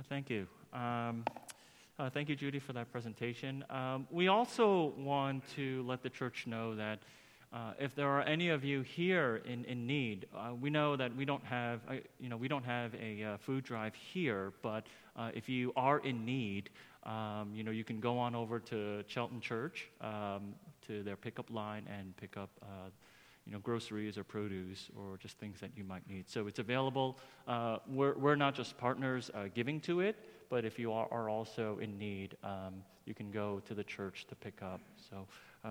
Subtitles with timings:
[0.00, 0.46] Uh, thank you.
[0.72, 1.24] Um,
[1.98, 3.62] uh, thank you, Judy, for that presentation.
[3.68, 7.00] Um, we also want to let the church know that
[7.52, 11.14] uh, if there are any of you here in, in need, uh, we know that
[11.14, 14.86] we don't have, uh, you know, we don't have a uh, food drive here, but
[15.34, 16.70] if you are in need,
[17.02, 20.54] um, you know, you can go on over to Chelton Church, um,
[20.86, 22.48] to their pickup line and pick up,
[23.50, 26.30] you know, groceries or produce or just things that you might need.
[26.30, 27.18] So it's available.
[27.86, 30.16] we're, we're not just partners giving to it,
[30.48, 34.26] but if you are, are also in need, um, you can go to the church
[34.28, 34.80] to pick up.
[35.10, 35.26] So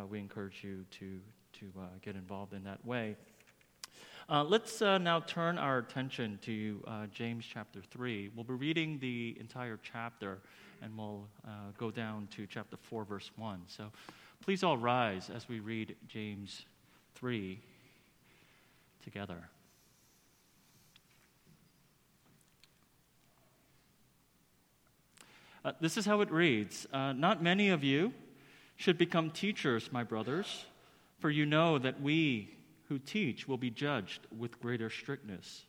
[0.10, 1.20] we encourage you to,
[1.54, 3.16] to uh, get involved in that way.
[4.32, 8.30] Uh, let's uh, now turn our attention to uh, James chapter 3.
[8.36, 10.38] We'll be reading the entire chapter
[10.84, 13.62] and we'll uh, go down to chapter 4, verse 1.
[13.66, 13.86] So
[14.44, 16.68] please all rise as we read James
[17.16, 17.60] 3
[19.10, 19.50] together.
[25.66, 28.14] Uh, this is how it reads Not many of you
[28.78, 30.66] should become teachers, my brothers
[31.20, 32.50] for you know that we
[32.88, 35.66] who teach will be judged with greater strictness.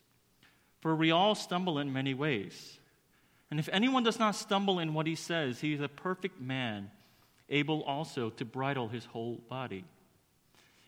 [0.80, 2.78] For we all stumble in many ways.
[3.50, 6.90] And if anyone does not stumble in what he says, he is a perfect man,
[7.48, 9.84] able also to bridle his whole body.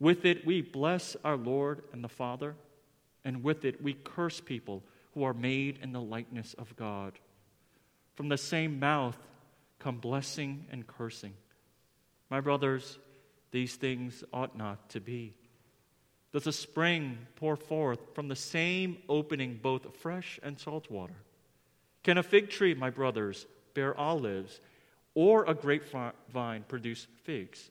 [0.00, 2.54] With it we bless our Lord and the Father,
[3.24, 4.82] and with it we curse people
[5.14, 7.18] who are made in the likeness of God.
[8.14, 9.18] From the same mouth
[9.78, 11.34] come blessing and cursing.
[12.30, 12.98] My brothers,
[13.50, 15.34] these things ought not to be.
[16.32, 21.16] Does a spring pour forth from the same opening both fresh and salt water?
[22.02, 24.60] Can a fig tree, my brothers, bear olives,
[25.14, 27.70] or a grapevine produce figs?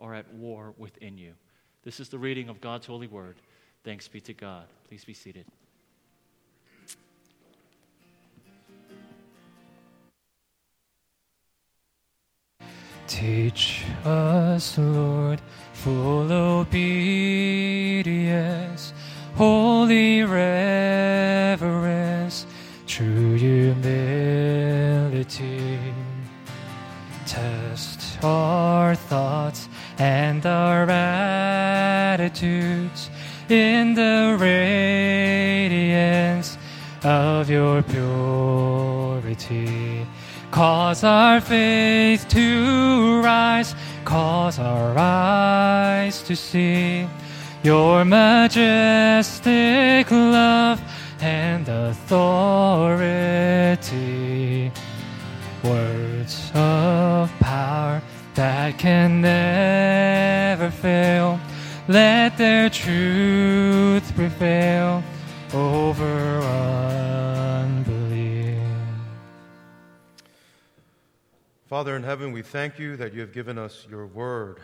[0.00, 1.34] are at war within you?
[1.82, 3.36] This is the reading of God's holy word.
[3.84, 4.64] Thanks be to God.
[4.88, 5.46] Please be seated.
[13.06, 15.40] Teach us, Lord,
[15.72, 16.84] full obedience,
[19.34, 21.66] holy reverence,
[22.86, 24.40] true humility.
[27.26, 29.59] Test our thoughts
[30.00, 32.30] and our attitudes
[33.48, 35.78] in the radiance
[37.04, 39.70] of your purity
[40.50, 47.06] Cause our faith to rise, cause our eyes to see
[47.62, 49.30] your majestic
[50.10, 50.80] love
[51.20, 52.72] and authority.
[55.62, 58.02] Words of power
[58.34, 59.79] that can never.
[61.90, 65.02] Let their truth prevail
[65.52, 66.38] over
[67.58, 68.62] unbelief.
[71.66, 74.60] Father in heaven, we thank you that you have given us your word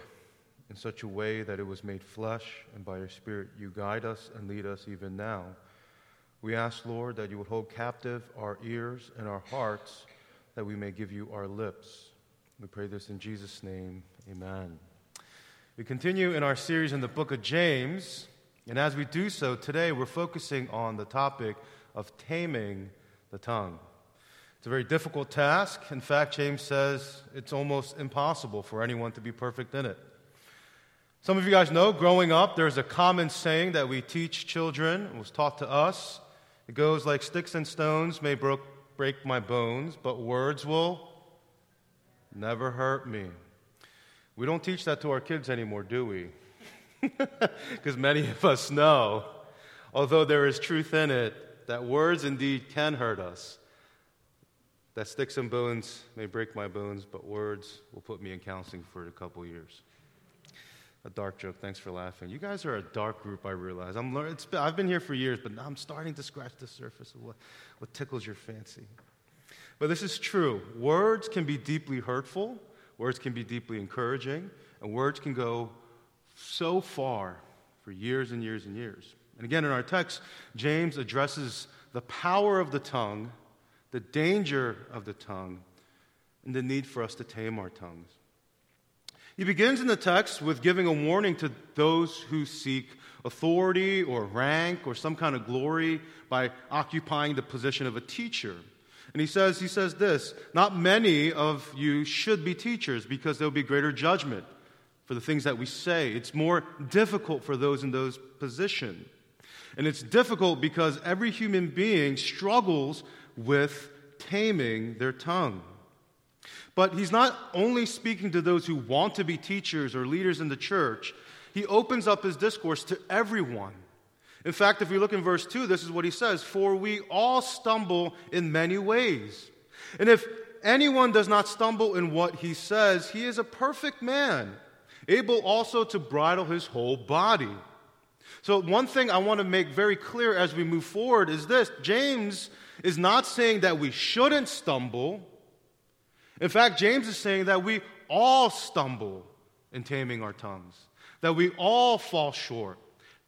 [0.71, 4.05] in such a way that it was made flesh, and by your Spirit you guide
[4.05, 5.47] us and lead us even now.
[6.43, 10.07] We ask, Lord, that you would hold captive our ears and our hearts,
[10.55, 12.11] that we may give you our lips.
[12.61, 14.05] We pray this in Jesus' name.
[14.31, 14.79] Amen.
[15.77, 18.29] We continue in our series in the book of James,
[18.67, 21.55] and as we do so, today we're focusing on the topic
[21.95, 22.89] of taming
[23.31, 23.79] the tongue.
[24.57, 25.83] It's a very difficult task.
[25.91, 29.99] In fact, James says it's almost impossible for anyone to be perfect in it.
[31.21, 35.11] Some of you guys know, growing up, there's a common saying that we teach children,
[35.15, 36.21] it was taught to us.
[36.69, 41.07] It goes like sticks and stones may break my bones, but words will
[42.35, 43.27] never hurt me.
[44.37, 46.29] We don't teach that to our kids anymore, do we?
[47.71, 49.25] Because many of us know,
[49.95, 51.35] although there is truth in it,
[51.67, 53.59] that words indeed can hurt us.
[54.95, 58.83] That sticks and bones may break my bones, but words will put me in counseling
[58.83, 59.83] for a couple years.
[61.05, 61.61] A dark joke.
[61.61, 62.31] Thanks for laughing.
[62.31, 63.95] You guys are a dark group, I realize.
[63.95, 66.67] I'm learn- been, I've been here for years, but now I'm starting to scratch the
[66.67, 67.37] surface of what,
[67.79, 68.87] what tickles your fancy.
[69.79, 70.63] But this is true.
[70.77, 72.59] Words can be deeply hurtful,
[72.99, 74.51] words can be deeply encouraging,
[74.81, 75.71] and words can go
[76.35, 77.37] so far
[77.83, 79.15] for years and years and years.
[79.37, 80.21] And again, in our text,
[80.55, 83.33] James addresses the power of the tongue,
[83.91, 85.61] the danger of the tongue,
[86.45, 88.11] and the need for us to tame our tongues.
[89.37, 92.89] He begins in the text with giving a warning to those who seek
[93.25, 96.01] authority or rank or some kind of glory
[96.31, 98.57] by occupying the position of a teacher.
[99.17, 103.47] And he says, he says this Not many of you should be teachers because there
[103.47, 104.45] will be greater judgment
[105.07, 106.13] for the things that we say.
[106.13, 109.09] It's more difficult for those in those positions.
[109.79, 113.05] And it's difficult because every human being struggles
[113.39, 115.63] with taming their tongue.
[116.75, 120.51] But he's not only speaking to those who want to be teachers or leaders in
[120.51, 121.15] the church,
[121.55, 123.73] he opens up his discourse to everyone.
[124.47, 127.01] In fact, if we look in verse 2, this is what he says For we
[127.11, 129.51] all stumble in many ways.
[129.99, 130.25] And if
[130.63, 134.55] anyone does not stumble in what he says, he is a perfect man,
[135.09, 137.51] able also to bridle his whole body.
[138.43, 141.69] So, one thing I want to make very clear as we move forward is this
[141.83, 142.49] James
[142.85, 145.27] is not saying that we shouldn't stumble.
[146.41, 149.27] In fact, James is saying that we all stumble
[149.73, 150.77] in taming our tongues,
[151.21, 152.79] that we all fall short.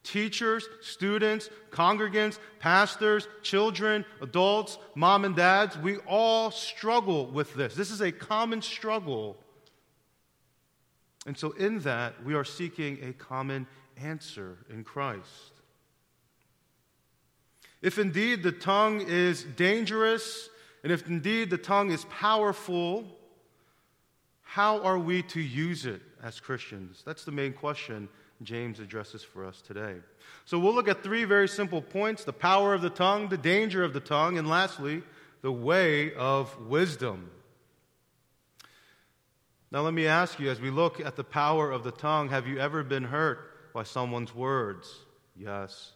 [0.04, 7.74] Teachers, students, congregants, pastors, children, adults, mom and dads, we all struggle with this.
[7.74, 9.36] This is a common struggle.
[11.26, 13.66] And so, in that, we are seeking a common
[13.96, 15.52] answer in Christ.
[17.82, 20.48] If indeed the tongue is dangerous
[20.82, 23.04] and if indeed the tongue is powerful,
[24.42, 27.02] how are we to use it as Christians?
[27.04, 28.08] That's the main question
[28.42, 29.96] James addresses for us today.
[30.44, 33.82] So we'll look at three very simple points the power of the tongue, the danger
[33.82, 35.02] of the tongue, and lastly,
[35.42, 37.30] the way of wisdom.
[39.70, 42.46] Now, let me ask you as we look at the power of the tongue, have
[42.46, 44.88] you ever been hurt by someone's words?
[45.36, 45.92] Yes.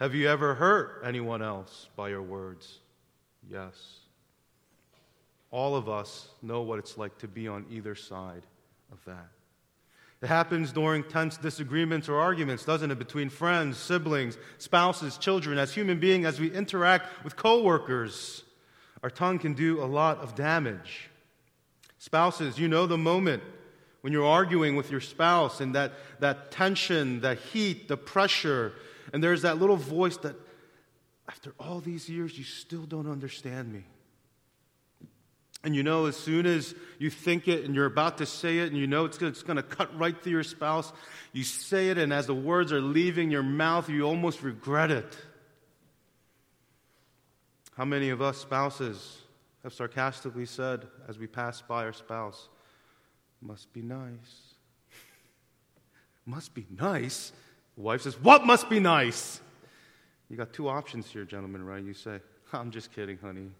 [0.00, 2.78] Have you ever hurt anyone else by your words?
[3.50, 3.98] Yes.
[5.50, 8.42] All of us know what it's like to be on either side
[8.92, 9.28] of that.
[10.22, 15.58] It happens during tense disagreements or arguments, doesn't it, between friends, siblings, spouses, children.
[15.58, 18.42] As human beings, as we interact with coworkers,
[19.02, 21.10] our tongue can do a lot of damage.
[21.98, 23.42] Spouses, you know the moment
[24.00, 28.72] when you're arguing with your spouse and that, that tension, that heat, the pressure,
[29.12, 30.36] and there's that little voice that,
[31.28, 33.84] after all these years, you still don't understand me.
[35.64, 38.68] And you know, as soon as you think it and you're about to say it
[38.68, 40.92] and you know it's going to cut right through your spouse,
[41.32, 45.16] you say it, and as the words are leaving your mouth, you almost regret it.
[47.76, 49.18] How many of us spouses
[49.62, 52.48] have sarcastically said as we pass by our spouse,
[53.42, 54.54] must be nice?
[56.26, 57.32] must be nice?
[57.76, 59.40] The wife says, What must be nice?
[60.30, 61.82] You got two options here, gentlemen, right?
[61.82, 62.20] You say,
[62.52, 63.50] I'm just kidding, honey.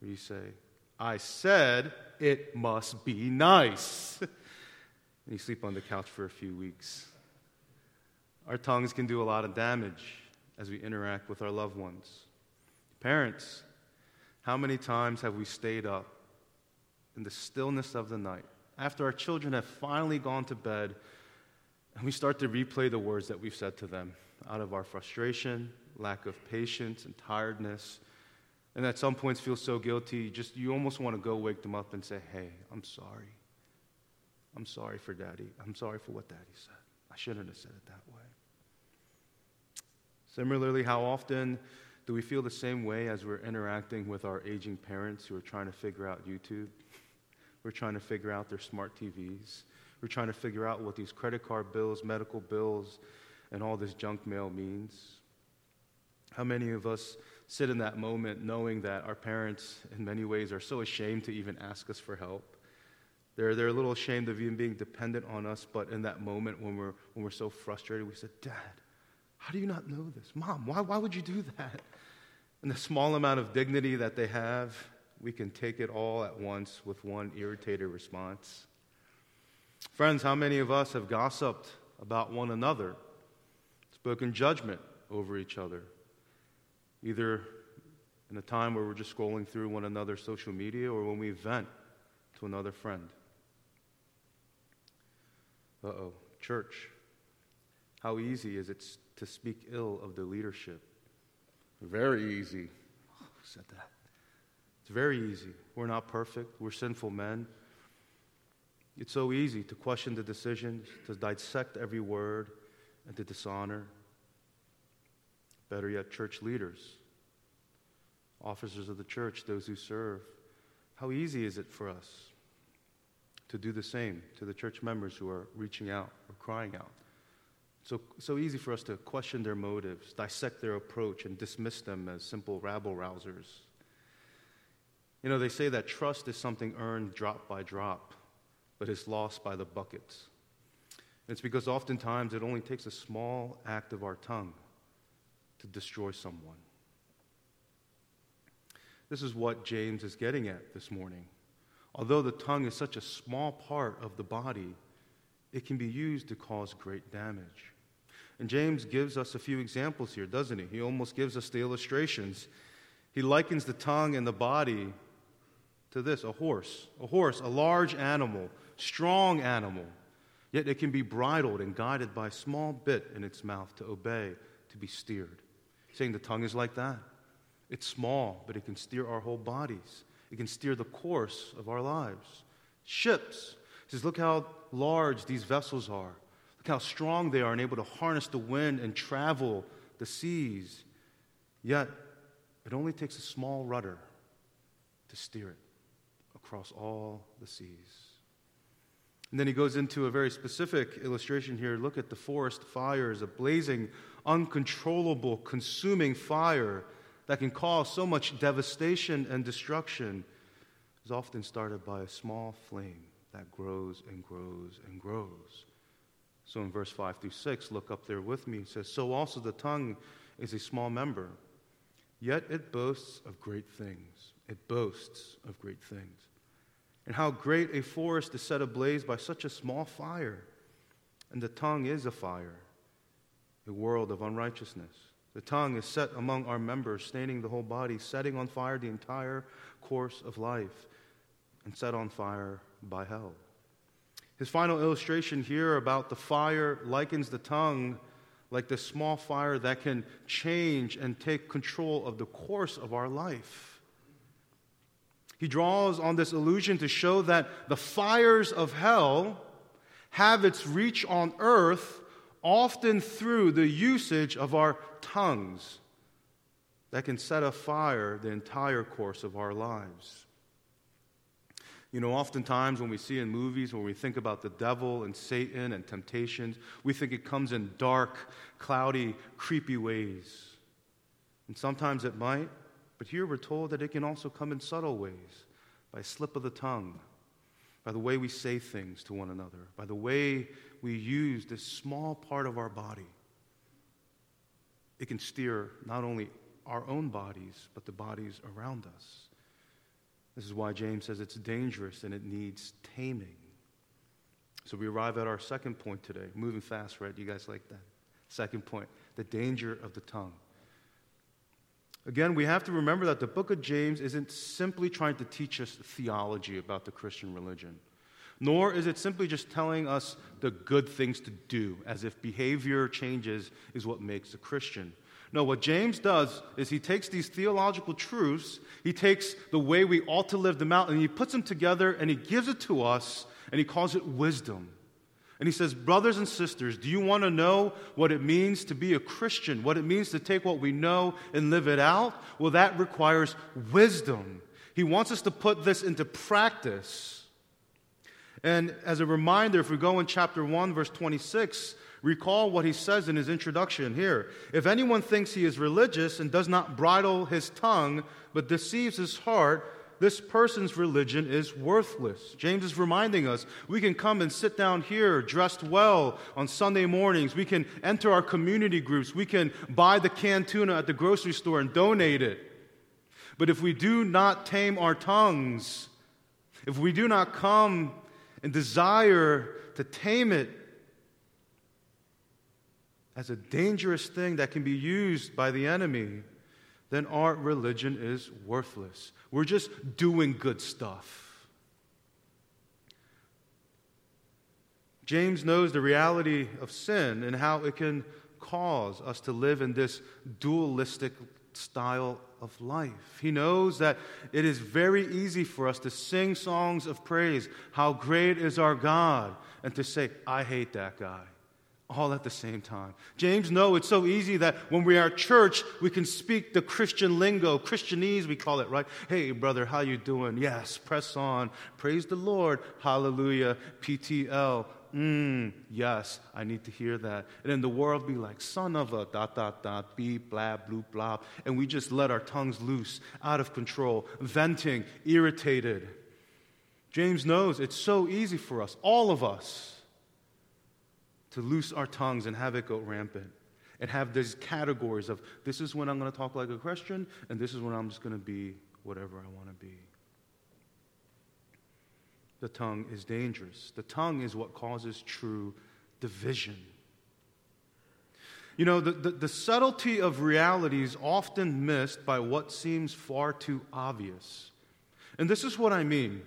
[0.00, 0.52] Or you say,
[0.98, 4.18] I said it must be nice.
[4.20, 4.30] and
[5.30, 7.06] you sleep on the couch for a few weeks.
[8.46, 10.14] Our tongues can do a lot of damage
[10.58, 12.10] as we interact with our loved ones.
[13.00, 13.62] Parents,
[14.42, 16.06] how many times have we stayed up
[17.16, 18.44] in the stillness of the night
[18.78, 20.94] after our children have finally gone to bed
[21.94, 24.14] and we start to replay the words that we've said to them
[24.48, 28.00] out of our frustration, lack of patience, and tiredness.
[28.74, 31.74] And at some points feel so guilty, just you almost want to go wake them
[31.74, 33.34] up and say, Hey, I'm sorry.
[34.56, 35.52] I'm sorry for daddy.
[35.64, 36.74] I'm sorry for what daddy said.
[37.10, 38.22] I shouldn't have said it that way.
[40.34, 41.58] Similarly, how often
[42.06, 45.40] do we feel the same way as we're interacting with our aging parents who are
[45.40, 46.68] trying to figure out YouTube?
[47.62, 49.62] We're trying to figure out their smart TVs.
[50.00, 52.98] We're trying to figure out what these credit card bills, medical bills,
[53.52, 55.18] and all this junk mail means.
[56.32, 57.16] How many of us
[57.52, 61.30] sit in that moment knowing that our parents, in many ways, are so ashamed to
[61.30, 62.56] even ask us for help?
[63.36, 66.62] They're, they're a little ashamed of even being dependent on us, but in that moment
[66.62, 68.54] when we're, when we're so frustrated, we said, Dad,
[69.36, 70.32] how do you not know this?
[70.34, 71.82] Mom, why, why would you do that?
[72.62, 74.74] And the small amount of dignity that they have,
[75.20, 78.66] we can take it all at once with one irritated response.
[79.92, 81.68] Friends, how many of us have gossiped
[82.00, 82.96] about one another,
[83.90, 84.80] spoken judgment
[85.10, 85.82] over each other,
[87.02, 87.42] either
[88.30, 91.30] in a time where we're just scrolling through one another's social media or when we
[91.30, 91.68] vent
[92.38, 93.08] to another friend?
[95.84, 96.88] Uh oh, church.
[98.00, 98.84] How easy is it
[99.16, 100.80] to speak ill of the leadership?
[101.80, 102.68] Very easy.
[103.20, 103.88] Oh, who said that?
[104.80, 105.50] It's very easy.
[105.76, 107.46] We're not perfect, we're sinful men.
[108.98, 112.50] It's so easy to question the decisions, to dissect every word,
[113.06, 113.86] and to dishonor.
[115.72, 116.96] Better yet, church leaders,
[118.44, 120.20] officers of the church, those who serve.
[120.96, 122.26] How easy is it for us
[123.48, 126.90] to do the same to the church members who are reaching out or crying out?
[127.84, 132.06] So, so easy for us to question their motives, dissect their approach, and dismiss them
[132.06, 133.46] as simple rabble rousers.
[135.22, 138.12] You know, they say that trust is something earned drop by drop,
[138.78, 140.26] but is lost by the buckets.
[141.28, 144.52] It's because oftentimes it only takes a small act of our tongue
[145.62, 146.56] to destroy someone.
[149.08, 151.24] This is what James is getting at this morning.
[151.94, 154.74] Although the tongue is such a small part of the body,
[155.52, 157.72] it can be used to cause great damage.
[158.38, 160.66] And James gives us a few examples here, doesn't he?
[160.70, 162.48] He almost gives us the illustrations.
[163.12, 164.92] He likens the tongue and the body
[165.90, 166.88] to this a horse.
[167.00, 169.84] A horse, a large animal, strong animal,
[170.50, 173.84] yet it can be bridled and guided by a small bit in its mouth to
[173.84, 174.32] obey,
[174.70, 175.41] to be steered.
[175.92, 176.98] Saying the tongue is like that.
[177.70, 180.04] It's small, but it can steer our whole bodies.
[180.30, 182.44] It can steer the course of our lives.
[182.84, 183.56] Ships.
[183.86, 186.14] He says, look how large these vessels are.
[186.58, 189.64] Look how strong they are and able to harness the wind and travel
[189.98, 190.84] the seas.
[191.62, 191.88] Yet,
[192.64, 193.98] it only takes a small rudder
[195.08, 195.58] to steer it
[196.34, 197.68] across all the seas.
[199.30, 201.76] And then he goes into a very specific illustration here.
[201.76, 203.88] Look at the forest fires, a blazing,
[204.26, 206.84] uncontrollable, consuming fire
[207.26, 210.24] that can cause so much devastation and destruction
[211.04, 215.64] is often started by a small flame that grows and grows and grows.
[216.44, 218.58] So in verse 5 through 6, look up there with me.
[218.58, 219.96] It says, So also the tongue
[220.38, 221.30] is a small member,
[222.20, 224.32] yet it boasts of great things.
[224.48, 226.20] It boasts of great things.
[227.06, 230.44] And how great a forest is set ablaze by such a small fire.
[231.32, 232.60] And the tongue is a fire,
[233.66, 234.92] a world of unrighteousness.
[235.34, 238.88] The tongue is set among our members, staining the whole body, setting on fire the
[238.88, 239.44] entire
[239.80, 240.86] course of life,
[241.64, 243.32] and set on fire by hell.
[244.36, 247.98] His final illustration here about the fire likens the tongue
[248.50, 253.08] like the small fire that can change and take control of the course of our
[253.08, 253.80] life.
[255.38, 259.40] He draws on this illusion to show that the fires of hell
[260.10, 262.01] have its reach on earth
[262.42, 265.78] often through the usage of our tongues
[266.90, 270.26] that can set afire the entire course of our lives.
[271.92, 275.14] You know, oftentimes when we see in movies, when we think about the devil and
[275.14, 280.56] Satan and temptations, we think it comes in dark, cloudy, creepy ways.
[281.48, 282.48] And sometimes it might,
[282.96, 285.44] but here we're told that it can also come in subtle ways
[285.92, 286.98] by slip of the tongue,
[287.84, 290.48] by the way we say things to one another, by the way
[290.82, 293.06] we use this small part of our body.
[294.98, 296.28] It can steer not only
[296.66, 299.28] our own bodies, but the bodies around us.
[300.36, 303.36] This is why James says it's dangerous and it needs taming.
[304.64, 306.26] So we arrive at our second point today.
[306.34, 307.16] Moving fast, right?
[307.16, 307.80] You guys like that?
[308.28, 310.32] Second point the danger of the tongue.
[312.06, 315.60] Again, we have to remember that the book of James isn't simply trying to teach
[315.60, 317.78] us theology about the Christian religion,
[318.42, 322.88] nor is it simply just telling us the good things to do, as if behavior
[322.88, 324.92] changes is what makes a Christian.
[325.32, 330.02] No, what James does is he takes these theological truths, he takes the way we
[330.02, 332.82] ought to live them out, and he puts them together and he gives it to
[332.82, 334.70] us, and he calls it wisdom.
[335.38, 338.74] And he says, Brothers and sisters, do you want to know what it means to
[338.74, 339.62] be a Christian?
[339.62, 342.20] What it means to take what we know and live it out?
[342.40, 343.36] Well, that requires
[343.70, 344.42] wisdom.
[344.74, 347.21] He wants us to put this into practice.
[348.44, 352.72] And as a reminder, if we go in chapter 1, verse 26, Recall what he
[352.72, 354.30] says in his introduction here.
[354.52, 358.02] If anyone thinks he is religious and does not bridle his tongue,
[358.34, 362.34] but deceives his heart, this person's religion is worthless.
[362.36, 366.86] James is reminding us we can come and sit down here dressed well on Sunday
[366.86, 367.36] mornings.
[367.36, 369.14] We can enter our community groups.
[369.14, 372.40] We can buy the canned tuna at the grocery store and donate it.
[373.38, 375.88] But if we do not tame our tongues,
[376.66, 377.92] if we do not come
[378.42, 380.48] and desire to tame it,
[383.14, 386.22] as a dangerous thing that can be used by the enemy,
[386.90, 389.12] then our religion is worthless.
[389.30, 391.46] We're just doing good stuff.
[395.04, 398.04] James knows the reality of sin and how it can
[398.40, 400.00] cause us to live in this
[400.40, 401.12] dualistic
[401.56, 403.18] style of life.
[403.20, 403.98] He knows that
[404.32, 408.74] it is very easy for us to sing songs of praise, how great is our
[408.74, 411.22] God, and to say, I hate that guy
[411.96, 412.94] all at the same time.
[413.16, 417.18] James no, it's so easy that when we are church, we can speak the Christian
[417.18, 418.86] lingo, Christianese we call it, right?
[419.08, 420.36] Hey brother, how you doing?
[420.38, 421.50] Yes, press on.
[421.76, 422.60] Praise the Lord.
[422.80, 423.56] Hallelujah.
[423.80, 424.66] PTL.
[424.94, 427.26] Mm, yes, I need to hear that.
[427.42, 430.84] And then the world be like, son of a dot dot dot, beep, blah, bloop,
[430.92, 431.18] blah.
[431.46, 435.88] And we just let our tongues loose, out of control, venting, irritated.
[436.90, 439.80] James knows it's so easy for us, all of us
[441.30, 443.30] to loose our tongues and have it go rampant
[443.80, 447.06] and have these categories of this is when I'm going to talk like a Christian
[447.30, 449.72] and this is when I'm just going to be whatever I want to be.
[452.42, 453.72] The tongue is dangerous.
[453.76, 455.54] The tongue is what causes true
[456.00, 456.56] division.
[458.56, 463.32] You know, the, the, the, subtlety of reality is often missed by what seems far
[463.32, 464.50] too obvious.
[465.20, 466.20] And this is what I mean.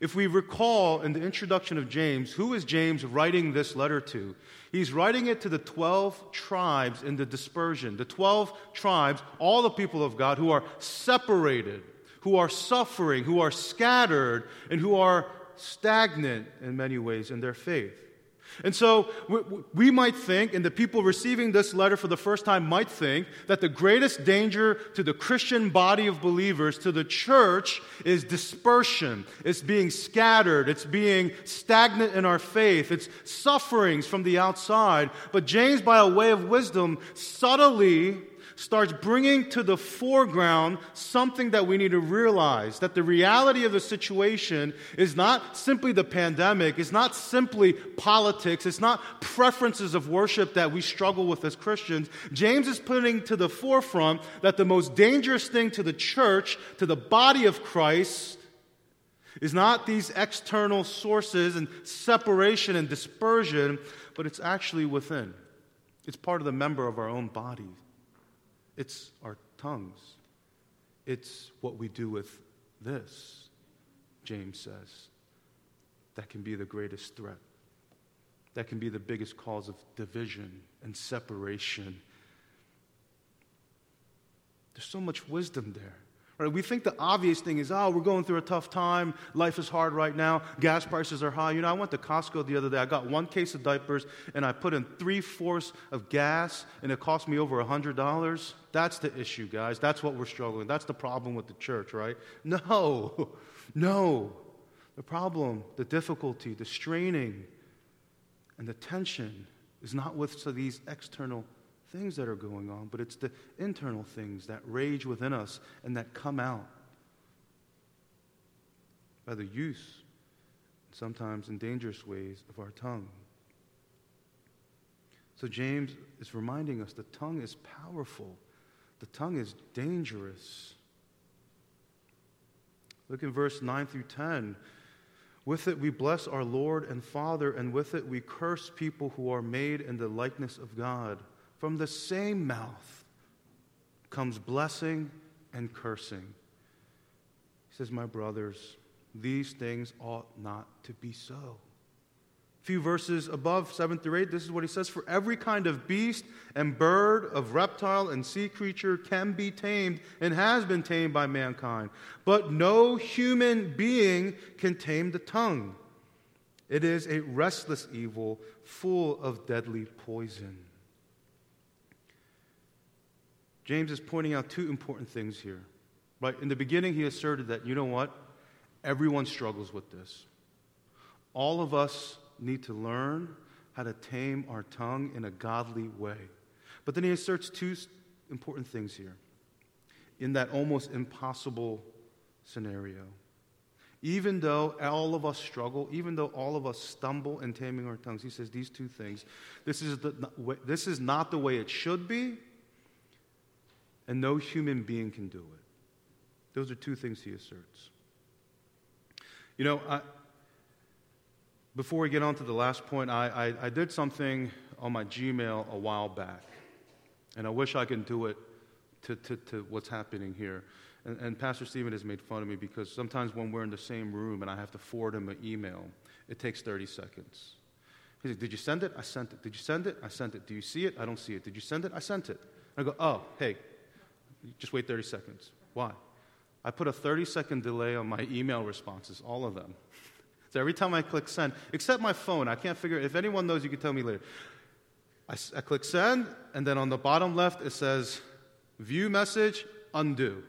[0.00, 4.34] If we recall in the introduction of James, who is James writing this letter to?
[4.72, 9.70] He's writing it to the 12 tribes in the dispersion, the 12 tribes, all the
[9.70, 11.84] people of God who are separated,
[12.22, 15.26] who are suffering, who are scattered, and who are
[15.62, 17.92] stagnant in many ways in their faith.
[18.64, 19.08] And so
[19.72, 23.26] we might think, and the people receiving this letter for the first time might think,
[23.46, 29.24] that the greatest danger to the Christian body of believers, to the church, is dispersion.
[29.44, 30.68] It's being scattered.
[30.68, 32.92] It's being stagnant in our faith.
[32.92, 35.08] It's sufferings from the outside.
[35.32, 38.18] But James, by a way of wisdom, subtly
[38.62, 43.72] starts bringing to the foreground something that we need to realize that the reality of
[43.72, 50.08] the situation is not simply the pandemic, it's not simply politics, it's not preferences of
[50.08, 52.08] worship that we struggle with as Christians.
[52.32, 56.86] James is putting to the forefront that the most dangerous thing to the church, to
[56.86, 58.38] the body of Christ,
[59.40, 63.80] is not these external sources and separation and dispersion,
[64.14, 65.34] but it's actually within.
[66.06, 67.68] It's part of the member of our own body.
[68.76, 70.16] It's our tongues.
[71.06, 72.40] It's what we do with
[72.80, 73.48] this,
[74.24, 75.08] James says,
[76.14, 77.38] that can be the greatest threat.
[78.54, 82.00] That can be the biggest cause of division and separation.
[84.74, 86.01] There's so much wisdom there.
[86.42, 86.52] Right?
[86.52, 89.14] We think the obvious thing is, oh, we're going through a tough time.
[89.32, 90.42] Life is hard right now.
[90.58, 91.52] Gas prices are high.
[91.52, 92.78] You know, I went to Costco the other day.
[92.78, 96.90] I got one case of diapers and I put in three fourths of gas and
[96.90, 98.54] it cost me over $100.
[98.72, 99.78] That's the issue, guys.
[99.78, 100.66] That's what we're struggling.
[100.66, 102.16] That's the problem with the church, right?
[102.42, 103.28] No,
[103.76, 104.32] no.
[104.96, 107.44] The problem, the difficulty, the straining,
[108.58, 109.46] and the tension
[109.80, 111.44] is not with so these external
[111.92, 115.96] things that are going on, but it's the internal things that rage within us and
[115.96, 116.66] that come out
[119.26, 120.02] by the use,
[120.90, 123.06] sometimes in dangerous ways, of our tongue.
[125.36, 128.36] So James is reminding us the tongue is powerful,
[129.00, 130.74] the tongue is dangerous.
[133.08, 134.56] Look in verse 9 through 10.
[135.44, 139.30] With it we bless our Lord and Father, and with it we curse people who
[139.30, 141.18] are made in the likeness of God.
[141.62, 143.04] From the same mouth
[144.10, 145.12] comes blessing
[145.52, 146.34] and cursing.
[147.70, 148.78] He says, My brothers,
[149.14, 151.58] these things ought not to be so.
[152.60, 155.68] A few verses above, 7 through 8, this is what he says For every kind
[155.68, 156.24] of beast
[156.56, 161.28] and bird, of reptile and sea creature can be tamed and has been tamed by
[161.28, 161.90] mankind.
[162.24, 165.76] But no human being can tame the tongue.
[166.68, 170.58] It is a restless evil full of deadly poison.
[173.64, 175.62] James is pointing out two important things here.
[176.20, 176.34] Right?
[176.40, 178.16] In the beginning, he asserted that, you know what?
[178.84, 180.26] Everyone struggles with this.
[181.34, 183.34] All of us need to learn
[183.72, 186.16] how to tame our tongue in a godly way.
[186.84, 187.76] But then he asserts two
[188.30, 189.16] important things here
[190.20, 191.82] in that almost impossible
[192.44, 193.04] scenario.
[194.02, 197.96] Even though all of us struggle, even though all of us stumble in taming our
[197.96, 199.24] tongues, he says these two things.
[199.64, 200.14] This is, the,
[200.64, 202.38] this is not the way it should be,
[204.08, 205.62] and no human being can do it.
[206.54, 207.90] Those are two things he asserts.
[209.56, 210.00] You know, I,
[211.76, 215.04] before we get on to the last point, I, I, I did something on my
[215.04, 216.42] Gmail a while back,
[217.36, 218.36] and I wish I could do it
[219.02, 220.64] to, to, to what's happening here.
[221.04, 223.78] And, and, Pastor Stephen has made fun of me because sometimes when we're in the
[223.78, 225.84] same room and I have to forward him an email,
[226.28, 227.54] it takes 30 seconds.
[228.22, 228.92] He said, Did you send it?
[228.96, 229.42] I sent it.
[229.42, 229.96] Did you send it?
[230.02, 230.46] I sent it.
[230.46, 230.94] Do you see it?
[230.98, 231.42] I don't see it.
[231.42, 231.92] Did you send it?
[231.94, 232.40] I sent it.
[232.76, 233.56] And I go, Oh, hey,
[234.58, 235.50] just wait 30 seconds.
[235.74, 235.92] Why?
[236.64, 239.74] I put a 30 second delay on my email responses, all of them.
[240.52, 243.64] So every time I click send, except my phone, I can't figure If anyone knows,
[243.64, 244.20] you can tell me later.
[245.26, 248.20] I, I click send, and then on the bottom left, it says
[248.78, 250.42] view message, undo.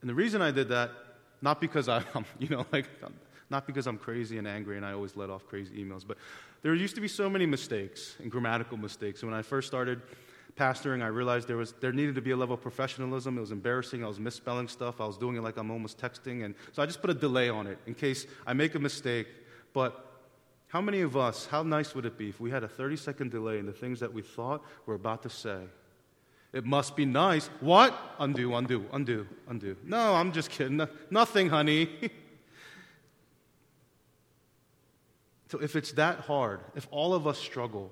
[0.00, 0.90] And the reason I did that,
[1.42, 2.04] not because I'm,
[2.38, 2.88] you know, like,
[3.50, 6.16] not because I'm crazy and angry and I always let off crazy emails, but
[6.62, 9.22] there used to be so many mistakes and grammatical mistakes.
[9.22, 10.00] When I first started
[10.56, 13.36] pastoring, I realized there, was, there needed to be a level of professionalism.
[13.36, 14.02] It was embarrassing.
[14.04, 15.00] I was misspelling stuff.
[15.00, 16.44] I was doing it like I'm almost texting.
[16.44, 19.28] And so I just put a delay on it in case I make a mistake.
[19.72, 20.06] But
[20.68, 23.30] how many of us, how nice would it be if we had a 30 second
[23.30, 25.60] delay in the things that we thought we're about to say?
[26.52, 27.48] It must be nice.
[27.60, 27.94] What?
[28.18, 29.76] Undo, undo, undo, undo.
[29.84, 30.78] No, I'm just kidding.
[30.78, 31.90] No, nothing, honey.
[35.50, 37.90] so if it's that hard, if all of us struggle,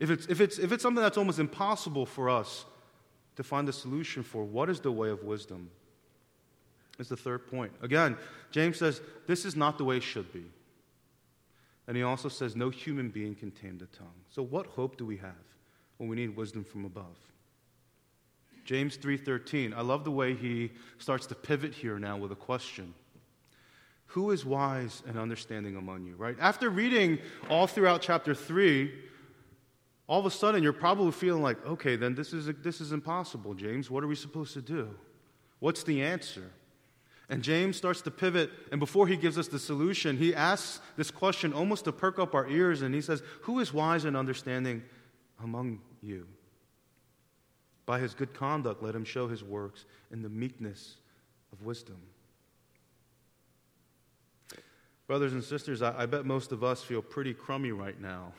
[0.00, 2.64] if it's, if, it's, if it's something that's almost impossible for us
[3.36, 5.70] to find a solution for, what is the way of wisdom?
[6.98, 7.72] Is the third point.
[7.80, 8.16] Again,
[8.50, 10.44] James says this is not the way it should be.
[11.86, 14.08] And he also says no human being can tame the tongue.
[14.28, 15.32] So what hope do we have
[15.96, 17.16] when we need wisdom from above?
[18.64, 19.74] James 3:13.
[19.74, 22.94] I love the way he starts to pivot here now with a question.
[24.08, 26.36] Who is wise and understanding among you, right?
[26.38, 28.92] After reading all throughout chapter 3,
[30.10, 33.54] all of a sudden you're probably feeling like, okay, then this is, this is impossible,
[33.54, 33.92] James.
[33.92, 34.90] What are we supposed to do?
[35.60, 36.50] What's the answer?
[37.28, 41.12] And James starts to pivot, and before he gives us the solution, he asks this
[41.12, 44.82] question almost to perk up our ears, and he says, Who is wise and understanding
[45.44, 46.26] among you?
[47.86, 50.96] By his good conduct, let him show his works in the meekness
[51.52, 51.98] of wisdom.
[55.06, 58.32] Brothers and sisters, I, I bet most of us feel pretty crummy right now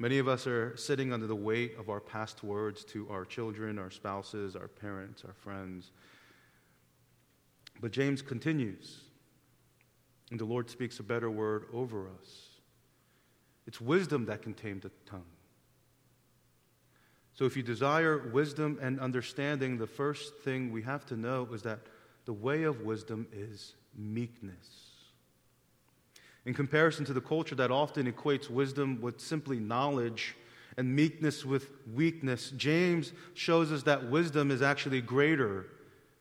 [0.00, 3.78] Many of us are sitting under the weight of our past words to our children,
[3.78, 5.92] our spouses, our parents, our friends.
[7.82, 9.02] But James continues,
[10.30, 12.48] and the Lord speaks a better word over us.
[13.66, 15.22] It's wisdom that can tame the tongue.
[17.34, 21.60] So, if you desire wisdom and understanding, the first thing we have to know is
[21.62, 21.80] that
[22.24, 24.89] the way of wisdom is meekness
[26.46, 30.36] in comparison to the culture that often equates wisdom with simply knowledge
[30.76, 35.66] and meekness with weakness, James shows us that wisdom is actually greater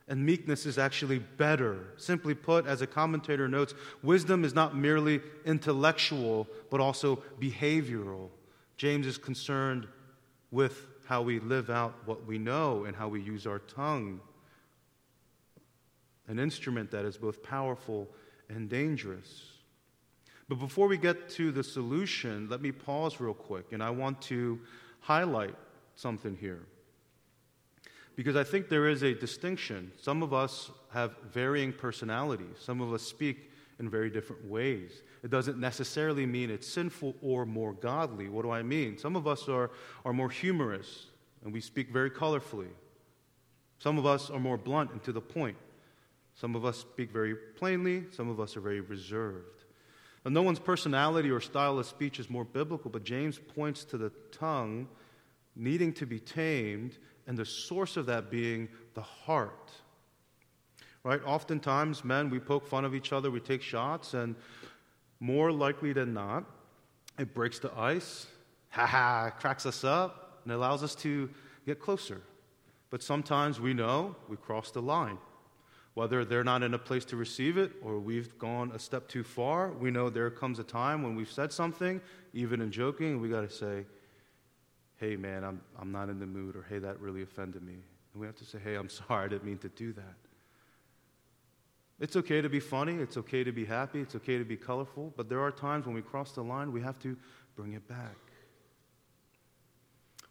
[0.10, 1.94] and meekness is actually better.
[1.96, 8.30] Simply put, as a commentator notes, wisdom is not merely intellectual, but also behavioral.
[8.76, 9.88] James is concerned
[10.50, 14.20] with how we live out what we know and how we use our tongue.
[16.28, 18.08] An instrument that is both powerful
[18.50, 19.49] and dangerous.
[20.50, 24.20] But before we get to the solution, let me pause real quick, and I want
[24.24, 24.60] to
[25.00, 25.54] highlight
[25.96, 26.64] something here.
[28.16, 29.92] Because I think there is a distinction.
[30.02, 35.04] Some of us have varying personalities, some of us speak in very different ways.
[35.24, 38.28] It doesn't necessarily mean it's sinful or more godly.
[38.28, 38.98] What do I mean?
[38.98, 39.70] Some of us are,
[40.04, 41.06] are more humorous,
[41.44, 42.70] and we speak very colorfully.
[43.78, 45.58] Some of us are more blunt and to the point.
[46.34, 49.59] Some of us speak very plainly, some of us are very reserved.
[50.26, 53.98] Now, no one's personality or style of speech is more biblical, but James points to
[53.98, 54.88] the tongue
[55.56, 59.72] needing to be tamed and the source of that being the heart.
[61.04, 61.22] Right?
[61.26, 64.36] Oftentimes, men, we poke fun of each other, we take shots, and
[65.20, 66.46] more likely than not,
[67.20, 68.28] It breaks the ice,
[68.70, 71.30] ha ha, cracks us up, and allows us to
[71.66, 72.22] get closer.
[72.90, 75.18] But sometimes we know we crossed the line.
[76.00, 79.22] Whether they're not in a place to receive it or we've gone a step too
[79.22, 82.00] far, we know there comes a time when we've said something,
[82.34, 83.86] even in joking, we got to say,
[84.96, 87.74] hey, man, I'm, I'm not in the mood, or hey, that really offended me.
[88.14, 90.16] And we have to say, hey, I'm sorry, I didn't mean to do that.
[92.00, 95.14] It's okay to be funny, it's okay to be happy, it's okay to be colorful,
[95.18, 97.18] but there are times when we cross the line, we have to
[97.58, 98.16] bring it back.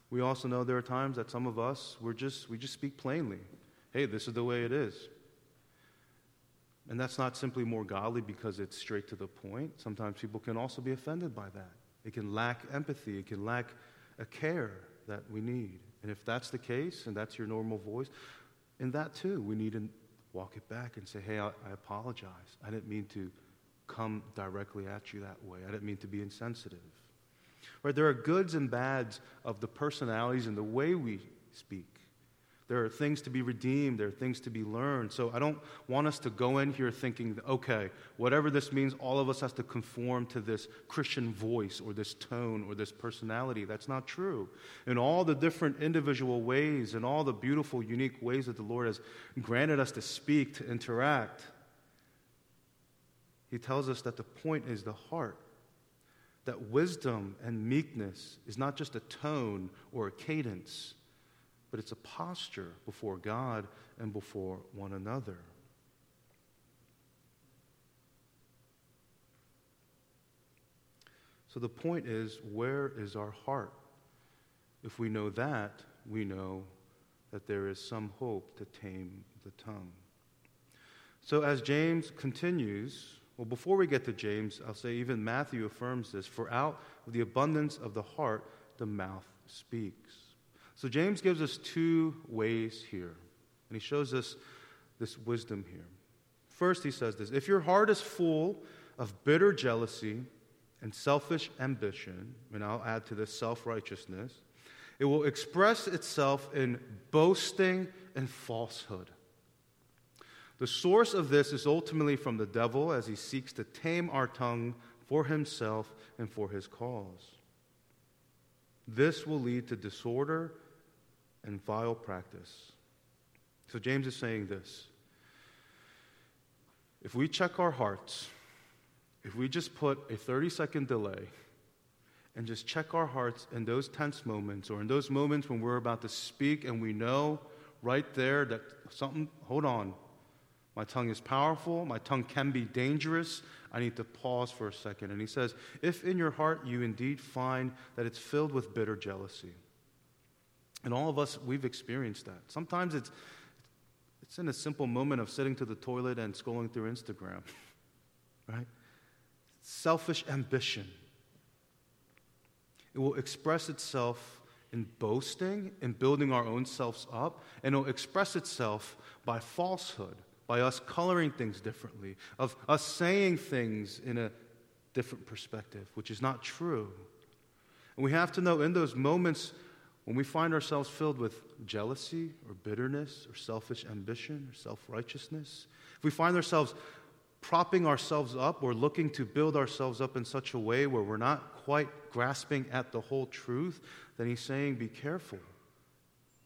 [0.09, 2.97] We also know there are times that some of us, we're just, we just speak
[2.97, 3.41] plainly.
[3.93, 5.09] Hey, this is the way it is.
[6.89, 9.79] And that's not simply more godly because it's straight to the point.
[9.79, 11.71] Sometimes people can also be offended by that.
[12.03, 13.67] It can lack empathy, it can lack
[14.17, 14.71] a care
[15.07, 15.79] that we need.
[16.01, 18.09] And if that's the case and that's your normal voice,
[18.79, 19.87] in that too, we need to
[20.33, 22.57] walk it back and say, hey, I, I apologize.
[22.65, 23.31] I didn't mean to
[23.87, 26.79] come directly at you that way, I didn't mean to be insensitive.
[27.83, 27.95] Right?
[27.95, 31.19] There are goods and bads of the personalities and the way we
[31.51, 31.98] speak.
[32.69, 35.11] There are things to be redeemed, there are things to be learned.
[35.11, 39.17] So I don't want us to go in here thinking, okay, whatever this means, all
[39.17, 43.65] of us has to conform to this Christian voice or this tone or this personality.
[43.65, 44.47] That's not true.
[44.85, 48.85] In all the different individual ways and all the beautiful, unique ways that the Lord
[48.85, 49.01] has
[49.41, 51.41] granted us to speak, to interact,
[53.49, 55.39] He tells us that the point is the heart
[56.45, 60.93] that wisdom and meekness is not just a tone or a cadence,
[61.71, 63.67] but it's a posture before God
[63.99, 65.37] and before one another.
[71.47, 73.73] So the point is where is our heart?
[74.83, 76.63] If we know that, we know
[77.31, 79.91] that there is some hope to tame the tongue.
[81.21, 86.11] So as James continues, well, before we get to James, I'll say even Matthew affirms
[86.11, 88.45] this for out of the abundance of the heart,
[88.77, 90.15] the mouth speaks.
[90.79, 93.17] So James gives us two ways here,
[93.67, 94.37] and he shows us
[94.97, 95.83] this wisdom here.
[96.47, 98.63] First, he says this if your heart is full
[98.97, 100.23] of bitter jealousy
[100.81, 104.31] and selfish ambition, and I'll add to this self righteousness,
[104.99, 106.79] it will express itself in
[107.11, 109.09] boasting and falsehood.
[110.59, 114.27] The source of this is ultimately from the devil as he seeks to tame our
[114.27, 114.75] tongue
[115.09, 117.35] for himself and for his cause.
[118.87, 120.53] This will lead to disorder
[121.49, 122.71] and vile practice.
[123.67, 124.85] So, James is saying this
[127.01, 128.27] if we check our hearts,
[129.23, 131.27] if we just put a 30 second delay
[132.35, 135.77] and just check our hearts in those tense moments or in those moments when we're
[135.77, 137.39] about to speak and we know
[137.81, 139.93] right there that something, hold on,
[140.75, 141.83] my tongue is powerful.
[141.83, 143.41] My tongue can be dangerous.
[143.73, 145.11] I need to pause for a second.
[145.11, 148.95] And he says, If in your heart you indeed find that it's filled with bitter
[148.95, 149.53] jealousy.
[150.83, 152.39] And all of us, we've experienced that.
[152.47, 153.11] Sometimes it's,
[154.21, 157.41] it's in a simple moment of sitting to the toilet and scrolling through Instagram,
[158.47, 158.67] right?
[159.61, 160.87] Selfish ambition.
[162.93, 167.87] It will express itself in boasting, in building our own selves up, and it will
[167.87, 170.15] express itself by falsehood
[170.49, 174.31] by us coloring things differently, of us saying things in a
[174.95, 176.91] different perspective, which is not true.
[177.95, 179.53] And we have to know in those moments
[180.09, 185.67] when we find ourselves filled with jealousy or bitterness or selfish ambition or self righteousness,
[185.99, 186.73] if we find ourselves
[187.41, 191.17] propping ourselves up or looking to build ourselves up in such a way where we're
[191.17, 193.81] not quite grasping at the whole truth,
[194.17, 195.37] then he's saying, Be careful.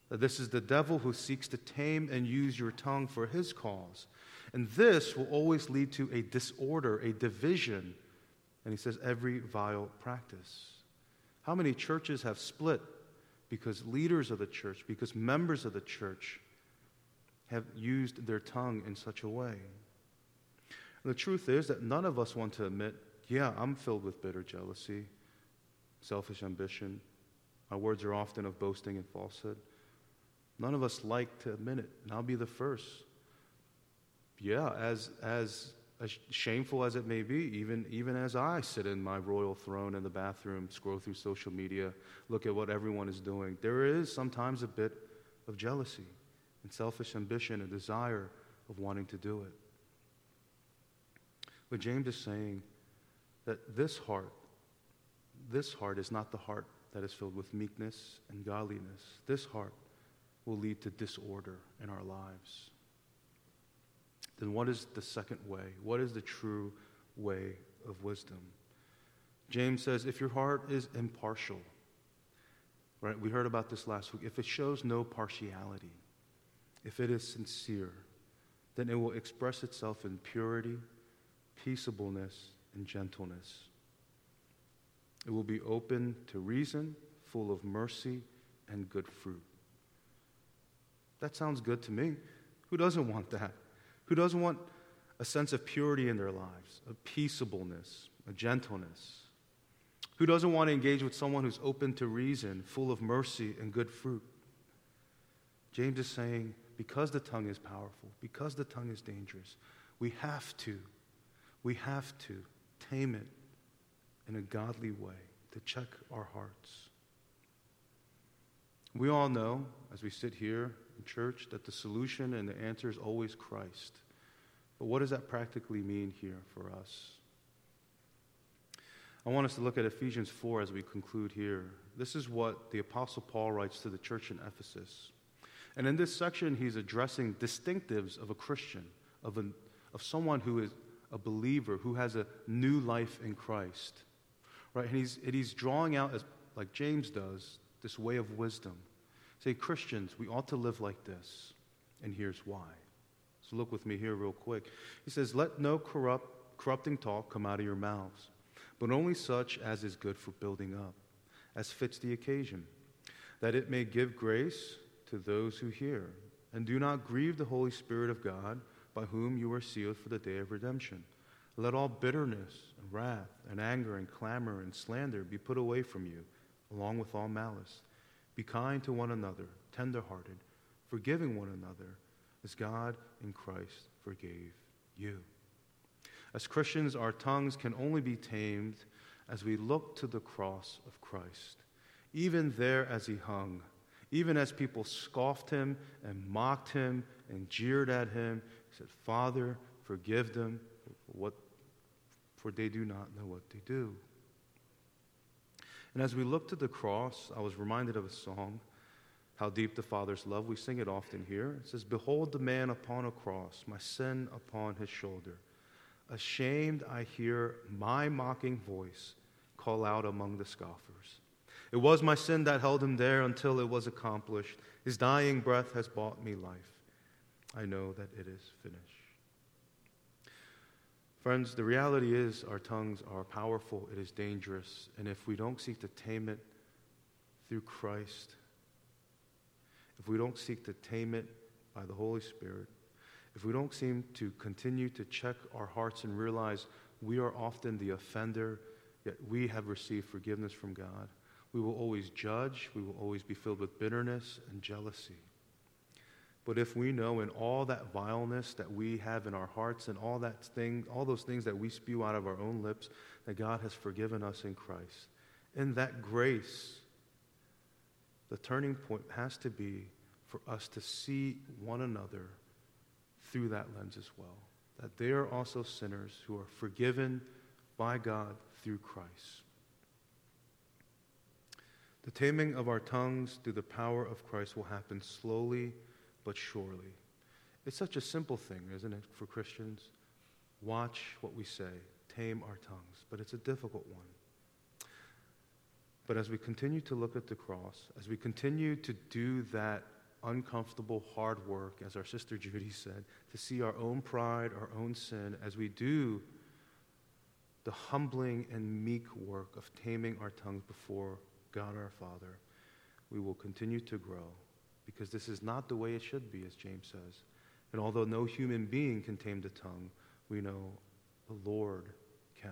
[0.10, 3.54] That this is the devil who seeks to tame and use your tongue for his
[3.54, 4.08] cause.
[4.52, 7.94] And this will always lead to a disorder, a division.
[8.66, 10.66] And he says, every vile practice.
[11.44, 12.82] How many churches have split
[13.54, 16.40] because leaders of the church, because members of the church
[17.52, 19.54] have used their tongue in such a way?
[21.06, 22.96] The truth is that none of us want to admit,
[23.28, 25.06] yeah, I'm filled with bitter jealousy,
[26.02, 27.00] selfish ambition.
[27.70, 29.58] My words are often of boasting and falsehood.
[30.58, 32.88] None of us like to admit it, and I'll be the first.
[34.40, 39.02] Yeah, as, as, as shameful as it may be, even, even as I sit in
[39.02, 41.94] my royal throne in the bathroom, scroll through social media,
[42.28, 44.92] look at what everyone is doing, there is sometimes a bit
[45.48, 46.06] of jealousy
[46.64, 48.30] and selfish ambition and desire
[48.70, 49.54] of wanting to do it.
[51.70, 52.62] But James is saying
[53.46, 54.34] that this heart,
[55.50, 59.22] this heart is not the heart that is filled with meekness and godliness.
[59.26, 59.74] This heart
[60.46, 62.72] will lead to disorder in our lives.
[64.40, 65.74] Then, what is the second way?
[65.84, 66.74] What is the true
[67.16, 68.40] way of wisdom?
[69.50, 71.60] James says, if your heart is impartial,
[73.02, 73.20] right?
[73.20, 74.24] We heard about this last week.
[74.26, 75.92] If it shows no partiality,
[76.84, 77.92] if it is sincere,
[78.76, 80.78] then it will express itself in purity,
[81.64, 83.66] peaceableness, and gentleness.
[85.26, 88.22] It will be open to reason, full of mercy
[88.70, 89.44] and good fruit.
[91.20, 92.16] That sounds good to me.
[92.70, 93.52] Who doesn't want that?
[94.06, 94.60] Who doesn't want
[95.20, 99.22] a sense of purity in their lives, a peaceableness, a gentleness?
[100.18, 103.72] Who doesn't want to engage with someone who's open to reason, full of mercy and
[103.72, 104.22] good fruit?
[105.72, 109.56] James is saying, because the tongue is powerful, because the tongue is dangerous,
[110.00, 110.80] we have to,
[111.64, 112.44] we have to
[112.90, 113.28] tame it
[114.28, 115.14] in a godly way
[115.52, 116.83] to check our hearts.
[118.96, 122.90] We all know, as we sit here in church, that the solution and the answer
[122.90, 123.98] is always Christ.
[124.78, 127.12] But what does that practically mean here for us?
[129.26, 131.72] I want us to look at Ephesians 4 as we conclude here.
[131.98, 135.12] This is what the Apostle Paul writes to the church in Ephesus.
[135.78, 138.86] And in this section, he's addressing distinctives of a Christian,
[139.24, 139.46] of, a,
[139.94, 140.72] of someone who is
[141.12, 144.04] a believer, who has a new life in Christ.
[144.74, 144.88] Right?
[144.88, 146.26] And he's, and he's drawing out, as,
[146.56, 148.76] like James does, this way of wisdom.
[149.40, 151.54] Say, Christians, we ought to live like this.
[152.02, 152.70] And here's why.
[153.42, 154.66] So look with me here, real quick.
[155.06, 158.30] He says, Let no corrupt, corrupting talk come out of your mouths,
[158.80, 160.94] but only such as is good for building up,
[161.56, 162.66] as fits the occasion,
[163.42, 164.76] that it may give grace
[165.10, 166.10] to those who hear.
[166.54, 168.62] And do not grieve the Holy Spirit of God,
[168.94, 171.04] by whom you are sealed for the day of redemption.
[171.58, 176.06] Let all bitterness and wrath and anger and clamor and slander be put away from
[176.06, 176.24] you,
[176.74, 177.82] along with all malice.
[178.36, 180.38] Be kind to one another, tenderhearted,
[180.90, 181.98] forgiving one another,
[182.44, 184.54] as God in Christ forgave
[184.98, 185.20] you.
[186.34, 188.86] As Christians, our tongues can only be tamed
[189.30, 191.64] as we look to the cross of Christ.
[192.14, 193.62] Even there as he hung,
[194.12, 199.58] even as people scoffed him and mocked him and jeered at him, he said, Father,
[199.84, 201.34] forgive them, for, what,
[202.36, 203.96] for they do not know what they do.
[205.94, 208.60] And as we look to the cross, I was reminded of a song,
[209.36, 210.48] How Deep the Father's Love.
[210.48, 211.58] We sing it often here.
[211.64, 215.38] It says, Behold the man upon a cross, my sin upon his shoulder.
[216.10, 219.14] Ashamed, I hear my mocking voice
[219.58, 221.22] call out among the scoffers.
[221.72, 224.58] It was my sin that held him there until it was accomplished.
[224.84, 226.58] His dying breath has bought me life.
[227.56, 229.03] I know that it is finished.
[231.24, 235.62] Friends, the reality is our tongues are powerful, it is dangerous, and if we don't
[235.62, 236.38] seek to tame it
[237.48, 238.36] through Christ,
[239.98, 241.30] if we don't seek to tame it
[241.74, 242.68] by the Holy Spirit,
[243.36, 246.66] if we don't seem to continue to check our hearts and realize
[247.02, 248.60] we are often the offender,
[249.06, 251.08] yet we have received forgiveness from God,
[251.54, 255.16] we will always judge, we will always be filled with bitterness and jealousy.
[256.46, 259.98] But if we know in all that vileness that we have in our hearts and
[259.98, 262.90] all that thing, all those things that we spew out of our own lips,
[263.26, 265.08] that God has forgiven us in Christ,
[265.56, 266.80] in that grace,
[268.30, 269.86] the turning point has to be
[270.28, 272.30] for us to see one another
[273.32, 274.38] through that lens as well.
[274.82, 277.22] That they are also sinners who are forgiven
[277.78, 279.44] by God through Christ.
[282.04, 285.72] The taming of our tongues through the power of Christ will happen slowly
[286.24, 286.94] but surely.
[287.66, 289.90] It's such a simple thing, isn't it, for Christians?
[290.62, 291.72] Watch what we say,
[292.14, 294.02] tame our tongues, but it's a difficult one.
[296.08, 299.84] But as we continue to look at the cross, as we continue to do that
[300.24, 304.96] uncomfortable, hard work, as our sister Judy said, to see our own pride, our own
[304.96, 306.22] sin, as we do
[307.64, 311.20] the humbling and meek work of taming our tongues before
[311.52, 312.40] God our Father,
[313.10, 314.28] we will continue to grow
[314.86, 317.24] because this is not the way it should be, as James says.
[317.72, 319.90] And although no human being can tame the tongue,
[320.30, 320.72] we know
[321.28, 321.90] the Lord
[322.40, 322.52] can.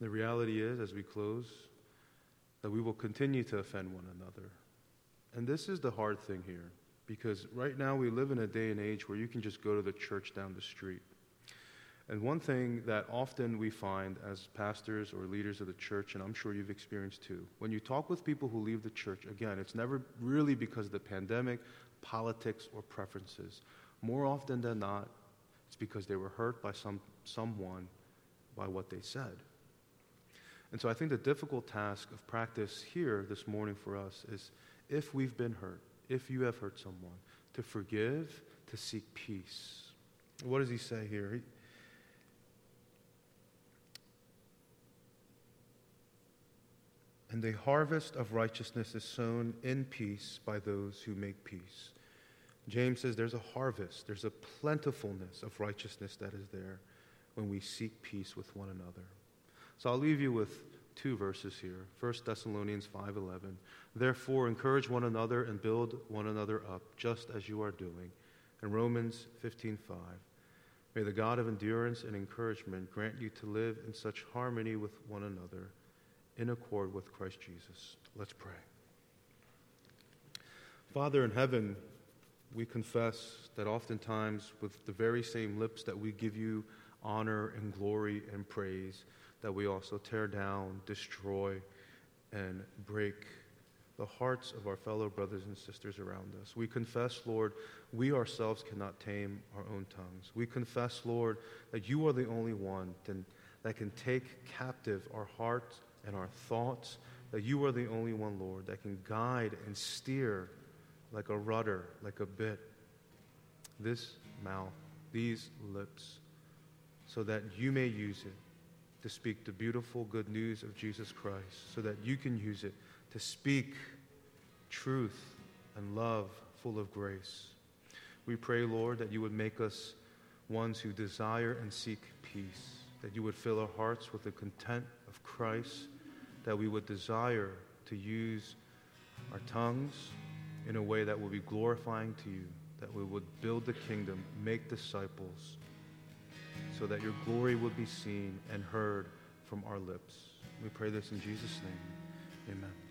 [0.00, 1.46] The reality is, as we close,
[2.62, 4.50] that we will continue to offend one another.
[5.34, 6.72] And this is the hard thing here,
[7.06, 9.74] because right now we live in a day and age where you can just go
[9.74, 11.02] to the church down the street.
[12.10, 16.22] And one thing that often we find as pastors or leaders of the church, and
[16.22, 19.58] I'm sure you've experienced too, when you talk with people who leave the church, again,
[19.58, 21.60] it's never really because of the pandemic,
[22.00, 23.60] politics, or preferences.
[24.00, 25.08] More often than not,
[25.66, 27.86] it's because they were hurt by some, someone
[28.56, 29.36] by what they said.
[30.72, 34.50] And so I think the difficult task of practice here this morning for us is
[34.88, 37.16] if we've been hurt, if you have hurt someone,
[37.52, 38.40] to forgive,
[38.70, 39.82] to seek peace.
[40.44, 41.32] What does he say here?
[41.34, 41.40] He,
[47.30, 51.90] And the harvest of righteousness is sown in peace by those who make peace.
[52.68, 56.80] James says there's a harvest, there's a plentifulness of righteousness that is there
[57.34, 59.06] when we seek peace with one another.
[59.78, 60.60] So I'll leave you with
[60.94, 61.86] two verses here.
[62.00, 63.56] 1 Thessalonians 5:11.
[63.94, 68.10] Therefore encourage one another and build one another up just as you are doing.
[68.62, 69.96] And Romans 15:5.
[70.94, 74.98] May the God of endurance and encouragement grant you to live in such harmony with
[75.08, 75.70] one another
[76.38, 77.96] in accord with Christ Jesus.
[78.16, 78.52] Let's pray.
[80.94, 81.76] Father in heaven,
[82.54, 86.64] we confess that oftentimes, with the very same lips that we give you
[87.02, 89.04] honor and glory and praise,
[89.42, 91.56] that we also tear down, destroy,
[92.32, 93.26] and break
[93.98, 96.54] the hearts of our fellow brothers and sisters around us.
[96.56, 97.52] We confess, Lord,
[97.92, 100.30] we ourselves cannot tame our own tongues.
[100.34, 101.38] We confess, Lord,
[101.72, 102.94] that you are the only one
[103.62, 106.98] that can take captive our hearts and our thoughts,
[107.30, 110.48] that you are the only one, Lord, that can guide and steer
[111.12, 112.58] like a rudder, like a bit,
[113.78, 114.72] this mouth,
[115.12, 116.16] these lips,
[117.06, 118.32] so that you may use it
[119.02, 122.74] to speak the beautiful good news of Jesus Christ, so that you can use it
[123.12, 123.74] to speak
[124.70, 125.36] truth
[125.76, 126.30] and love
[126.62, 127.44] full of grace.
[128.26, 129.94] We pray, Lord, that you would make us
[130.48, 134.84] ones who desire and seek peace, that you would fill our hearts with the content
[135.06, 135.86] of Christ,
[136.48, 137.50] that we would desire
[137.84, 138.56] to use
[139.32, 139.92] our tongues
[140.66, 142.44] in a way that will be glorifying to you,
[142.80, 145.58] that we would build the kingdom, make disciples,
[146.78, 149.08] so that your glory would be seen and heard
[149.44, 150.14] from our lips.
[150.62, 152.56] We pray this in Jesus' name.
[152.56, 152.87] Amen.